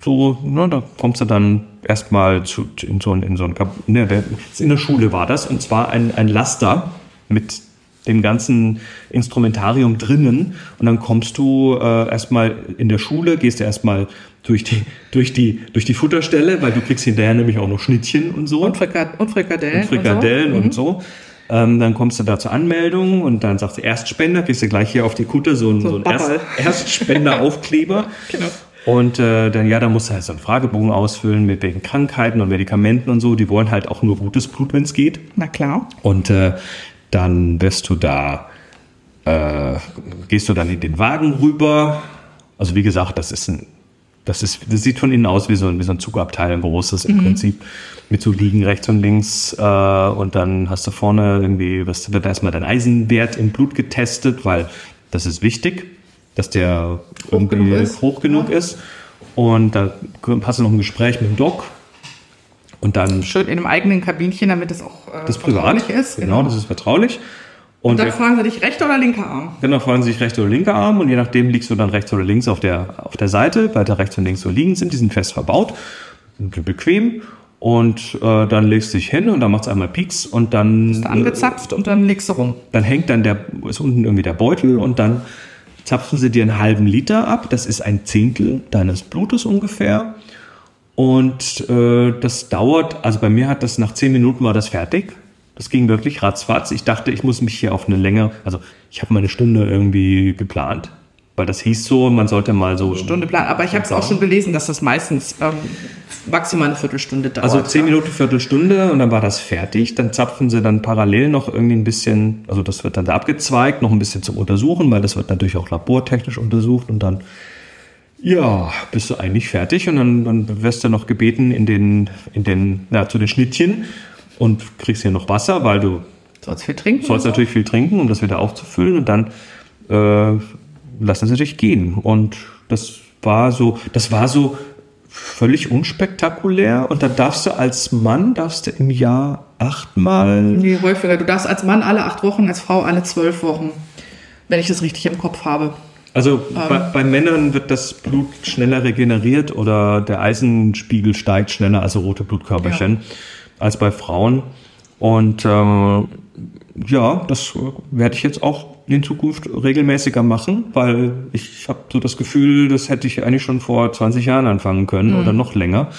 [0.03, 3.55] so, na, da kommst du dann erstmal zu, in so ein, in so ein,
[3.87, 4.23] ne,
[4.59, 6.91] in der Schule war das und zwar ein, ein Laster
[7.29, 7.61] mit
[8.07, 13.63] dem ganzen Instrumentarium drinnen und dann kommst du äh, erstmal in der Schule, gehst du
[13.63, 14.07] erstmal
[14.43, 18.31] durch die, durch, die, durch die Futterstelle, weil du kriegst hinterher nämlich auch noch Schnittchen
[18.31, 18.63] und so.
[18.63, 19.81] Und, Frikad und Frikadellen.
[19.81, 20.87] Und Frikadellen und so.
[20.87, 21.05] Und so.
[21.49, 24.91] Ähm, dann kommst du da zur Anmeldung und dann sagst du Erstspender, kriegst du gleich
[24.91, 28.07] hier auf die Kutte so ein, so, so ein Erst, Erstspender-Aufkleber.
[28.31, 28.47] genau.
[28.85, 32.39] Und äh, dann, ja, da musst du halt so einen Fragebogen ausfüllen mit welchen Krankheiten
[32.39, 33.35] und Medikamenten und so.
[33.35, 35.19] Die wollen halt auch nur gutes Blut, wenn es geht.
[35.35, 35.89] Na klar.
[36.03, 36.53] Und äh,
[37.17, 38.47] dann wirst du da,
[39.25, 39.75] äh,
[40.27, 42.03] gehst du dann in den Wagen rüber.
[42.57, 43.65] Also wie gesagt, das ist ein
[44.27, 46.61] das, ist, das sieht von innen aus wie so, ein, wie so ein Zugabteil, ein
[46.61, 47.23] großes im mhm.
[47.23, 47.61] Prinzip,
[48.09, 49.55] mit so Liegen rechts und links.
[49.57, 54.43] Äh, und dann hast du vorne irgendwie, was wird erstmal dein Eisenwert im Blut getestet,
[54.43, 54.69] weil
[55.11, 55.85] das ist wichtig,
[56.35, 58.01] dass der hoch irgendwie genug ist.
[58.01, 58.57] hoch genug ja.
[58.57, 58.77] ist.
[59.35, 59.93] Und da
[60.43, 61.63] hast du noch ein Gespräch mit dem Doc.
[62.79, 63.23] Und dann.
[63.23, 66.17] Schön in einem eigenen Kabinchen, damit es auch äh, das privat ist.
[66.17, 67.19] Genau, genau, das ist vertraulich.
[67.81, 69.55] Und, und dann fragen sie dich rechter oder linker Arm?
[69.61, 72.11] Genau, fragen sie dich rechter oder linker Arm und je nachdem liegst du dann rechts
[72.11, 74.93] oder links auf der, auf der Seite, weil da rechts und links so liegen sind,
[74.93, 75.73] die sind fest verbaut,
[76.37, 77.21] sind bequem
[77.59, 80.91] und äh, dann legst du dich hin und dann macht es einmal Pieks und dann...
[80.91, 82.55] Ist angezapft und dann legst du rum.
[82.71, 85.21] Dann hängt dann der, ist unten irgendwie der Beutel und dann
[85.83, 90.15] zapfen sie dir einen halben Liter ab, das ist ein Zehntel deines Blutes ungefähr.
[90.97, 95.13] Und äh, das dauert, also bei mir hat das nach zehn Minuten war das fertig.
[95.53, 96.71] Das ging wirklich ratzfatz.
[96.71, 100.33] Ich dachte, ich muss mich hier auf eine Länge, also ich habe meine Stunde irgendwie
[100.33, 100.89] geplant.
[101.37, 102.95] weil das hieß so, man sollte mal so.
[102.95, 103.47] Stunde planen.
[103.47, 105.53] Aber ich habe es auch schon gelesen, dass das meistens ähm,
[106.31, 107.43] maximal eine Viertelstunde dauert.
[107.43, 109.93] Also zehn Minuten, Viertelstunde und dann war das fertig.
[109.93, 113.83] Dann zapfen sie dann parallel noch irgendwie ein bisschen, also das wird dann da abgezweigt,
[113.83, 117.21] noch ein bisschen zum Untersuchen, weil das wird natürlich auch labortechnisch untersucht und dann,
[118.19, 122.43] ja, bist du eigentlich fertig und dann, dann wirst du noch gebeten in den, in
[122.43, 123.85] den, ja, zu den Schnittchen
[124.39, 126.01] und kriegst hier noch Wasser, weil du
[126.41, 127.05] sollst viel trinken.
[127.05, 127.31] Sollst oder?
[127.31, 129.31] natürlich viel trinken, um das wieder aufzufüllen und dann
[129.89, 130.39] äh,
[130.99, 131.95] lassen sie dich gehen.
[131.95, 132.37] Und
[132.69, 134.57] das war so, das war so
[135.09, 136.87] völlig unspektakulär.
[136.89, 140.41] Und da darfst du als Mann, darfst du im Jahr achtmal.
[140.41, 141.17] Nee, häufiger.
[141.17, 143.71] Du darfst als Mann alle acht Wochen, als Frau alle zwölf Wochen.
[144.47, 145.73] Wenn ich das richtig im Kopf habe.
[146.17, 151.99] Also bei, bei Männern wird das Blut schneller regeneriert oder der Eisenspiegel steigt schneller, also
[151.99, 153.01] rote Blutkörperchen,
[153.59, 154.41] als bei Frauen.
[154.97, 156.07] Und ähm,
[156.87, 157.53] ja, das
[157.91, 162.89] werde ich jetzt auch in Zukunft regelmäßiger machen, weil ich habe so das Gefühl, das
[162.89, 165.89] hätte ich eigentlich schon vor 20 Jahren anfangen können oder noch länger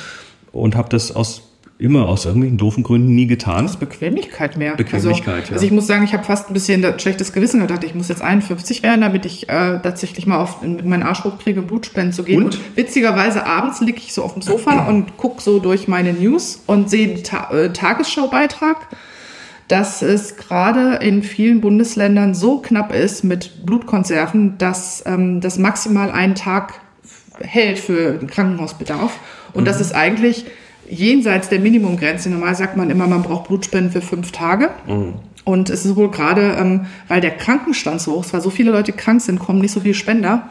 [0.50, 1.47] und habe das aus
[1.78, 3.64] immer aus irgendwelchen doofen Gründen nie getan.
[3.64, 4.74] Das ist Bequemlichkeit mehr.
[4.74, 5.52] Bequemlichkeit, also, ja.
[5.54, 8.08] also ich muss sagen, ich habe fast ein bisschen ein schlechtes Gewissen gedacht, ich muss
[8.08, 12.24] jetzt 51 werden, damit ich äh, tatsächlich mal auf, mit meinen Arsch hochkriege, Blutspenden zu
[12.24, 12.42] gehen.
[12.42, 12.56] Und?
[12.56, 16.62] Und, witzigerweise abends liege ich so auf dem Sofa und gucke so durch meine News
[16.66, 18.88] und sehe den Ta äh, Tagesschaubeitrag,
[19.68, 26.10] dass es gerade in vielen Bundesländern so knapp ist mit Blutkonserven, dass ähm, das maximal
[26.10, 26.80] einen Tag
[27.38, 29.16] hält für den Krankenhausbedarf.
[29.52, 30.46] Und das ist eigentlich
[30.88, 32.31] jenseits der Minimumgrenze.
[32.31, 34.70] Normal sagt man immer, man braucht Blutspenden für fünf Tage.
[35.44, 38.70] Und es ist wohl gerade, ähm, weil der Krankenstand so hoch ist, weil so viele
[38.70, 40.48] Leute krank sind, kommen nicht so viele Spender.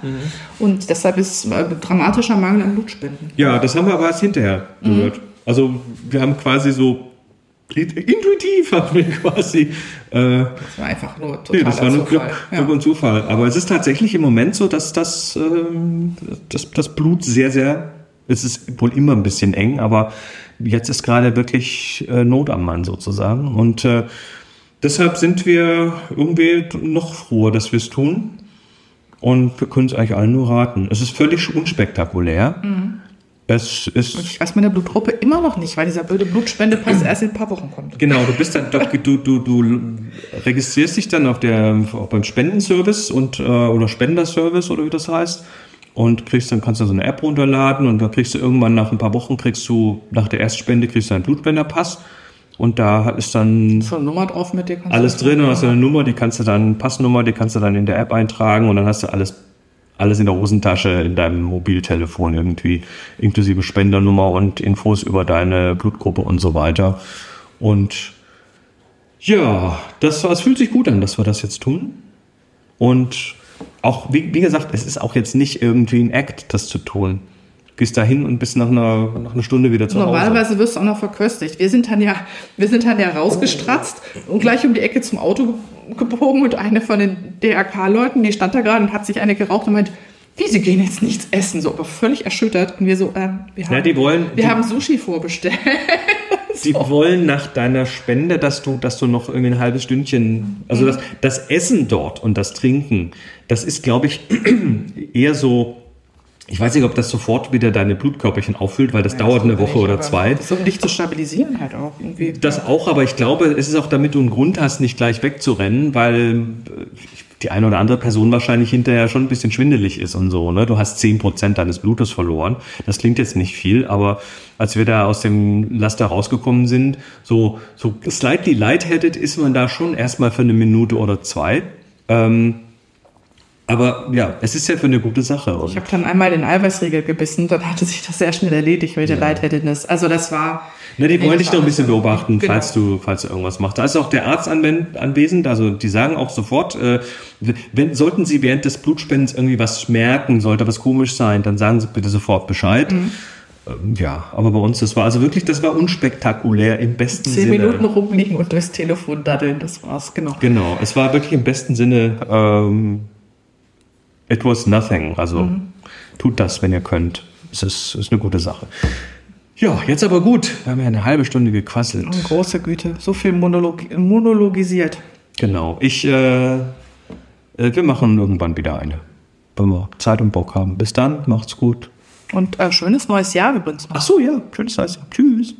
[0.57, 3.31] Und deshalb ist äh, dramatischer Mangel an Blutspenden.
[3.37, 5.19] Ja, das haben wir aber erst hinterher gehört.
[5.45, 7.11] Also wir haben quasi so
[7.75, 9.71] intuitiv haben wir quasi
[10.09, 12.21] äh, Das war einfach nur total Nee, das war nur Glück,
[12.51, 12.61] Ja.
[12.61, 13.23] Und Zufall.
[13.23, 16.15] Aber es ist tatsächlich im Moment so, dass das, ähm,
[16.49, 17.93] das, das Blut sehr, sehr,
[18.27, 20.11] es ist wohl immer ein bisschen eng, aber
[20.59, 23.55] jetzt ist gerade wirklich äh, Not am Mann sozusagen.
[23.55, 24.03] Und äh,
[24.83, 28.31] deshalb sind wir irgendwie noch froher, dass wir es tun.
[29.19, 30.89] Und wir können es eigentlich allen nur raten.
[30.91, 32.61] Es ist völlig unspektakulär.
[33.47, 37.29] Es ist Ich weiß meine Blutgruppe immer noch nicht, weil dieser blöde Blutspendepass erst in
[37.29, 37.97] ein paar Wochen kommt.
[37.97, 39.81] Genau, du bist dann, du, du, du
[40.45, 45.07] registrierst dich dann auf der, auch beim Spendenservice und, äh, oder Spenderservice oder wie das
[45.07, 45.45] heißt
[45.97, 48.91] und kriegst dann, kannst du so eine App runterladen und dann kriegst du irgendwann nach
[48.91, 52.03] ein paar Wochen kriegst du, nach der Erstspende kriegst du einen Blutspenderpass
[52.59, 54.79] und da ist dann So eine Nummer drauf mit dir.
[54.89, 57.59] alles drin und hast du eine Nummer, die kannst du dann, Passnummer, die kannst du
[57.59, 59.33] dann in der App eintragen und dann hast du alles,
[59.97, 62.83] alles in der Hosentasche, in deinem Mobiltelefon irgendwie,
[63.17, 66.99] inklusive Spendernummer und Infos über deine Blutgruppe und so weiter.
[67.59, 68.13] Und
[69.19, 72.03] ja, das, es fühlt sich gut an, dass wir das jetzt tun.
[72.77, 73.35] Und
[73.81, 77.19] auch, wie, wie gesagt, es ist auch jetzt nicht irgendwie ein Act, das zu tun.
[77.67, 80.05] Du gehst da hin und bist nach einer, nach einer Stunde wieder zu Hause.
[80.07, 81.59] Normalerweise wirst du auch noch verköstigt.
[81.59, 82.15] Wir sind dann ja,
[82.57, 86.55] wir sind dann ja rausgestratzt und gleich um die Ecke zum Auto ge- gebogen und
[86.55, 89.91] eine von den DRK-Leuten, die stand da gerade und hat sich eine geraucht und meint,
[90.37, 92.79] wie, sie gehen jetzt nichts essen, so, aber völlig erschüttert.
[92.79, 95.57] Und wir so, ähm, wir haben, Ja, die wollen- wir die- haben Sushi vorbestellt.
[96.63, 100.85] Die wollen nach deiner Spende, dass du, dass du noch irgendwie ein halbes Stündchen, also
[100.85, 103.11] das, das Essen dort und das Trinken,
[103.47, 104.21] das ist, glaube ich,
[105.13, 105.77] eher so,
[106.47, 109.77] ich weiß nicht, ob das sofort wieder deine Blutkörperchen auffüllt, weil das dauert eine Woche
[109.77, 110.35] oder zwei.
[110.39, 112.33] So, um dich zu stabilisieren halt auch irgendwie.
[112.33, 115.21] Das auch, aber ich glaube, es ist auch damit du einen Grund hast, nicht gleich
[115.23, 116.85] wegzurennen, weil äh,
[117.43, 120.51] die eine oder andere Person wahrscheinlich hinterher schon ein bisschen schwindelig ist und so.
[120.51, 120.65] Ne?
[120.65, 122.57] Du hast 10% deines Blutes verloren.
[122.85, 124.19] Das klingt jetzt nicht viel, aber
[124.57, 129.69] als wir da aus dem Laster rausgekommen sind, so, so slightly lightheaded ist man da
[129.69, 131.63] schon erstmal für eine Minute oder zwei.
[132.07, 132.55] Ähm,
[133.67, 135.59] aber ja, es ist ja für eine gute Sache.
[135.67, 139.09] Ich habe dann einmal den Eiweißriegel gebissen, dann hatte sich das sehr schnell erledigt mit
[139.09, 139.85] der Lightheadedness.
[139.85, 140.71] Also das war...
[140.97, 142.53] Ne, die Nee, wollen dich noch ein bisschen beobachten, Genau.
[142.53, 143.77] falls du, falls du irgendwas machst.
[143.77, 147.01] Da ist auch der Arzt anwesend, also die sagen auch sofort, äh,
[147.73, 151.81] wenn, sollten Sie während des Blutspendens irgendwie was merken, sollte was komisch sein, dann sagen
[151.81, 152.91] Sie bitte sofort Bescheid.
[152.91, 153.11] Mhm.
[153.67, 157.43] Ähm, ja, aber bei uns, das war also wirklich, das war unspektakulär im besten Zehn
[157.43, 157.57] Sinne.
[157.57, 160.35] Minuten rumliegen und durchs Telefon daddeln, das war's, genau.
[160.39, 163.01] Genau, es war wirklich im besten Sinne, ähm,
[164.29, 165.17] it was nothing.
[165.17, 165.73] Also Mhm.
[166.17, 167.23] tut das, wenn ihr könnt.
[167.51, 168.67] Es ist, ist eine gute Sache.
[169.55, 170.51] Ja, jetzt aber gut.
[170.65, 172.05] Wir haben ja eine halbe Stunde gequasselt.
[172.07, 174.99] Oh, große Güte, so viel Monolog monologisiert.
[175.39, 175.77] Genau.
[175.79, 176.59] Ich, äh, äh,
[177.57, 178.99] wir machen irgendwann wieder eine.
[179.55, 180.77] Wenn wir Zeit und Bock haben.
[180.77, 181.89] Bis dann, macht's gut.
[182.33, 183.95] Und äh, schönes neues Jahr übrigens noch.
[183.95, 184.41] Ach so, ja.
[184.55, 184.99] Schönes Heiß.
[185.09, 185.55] Tschüss.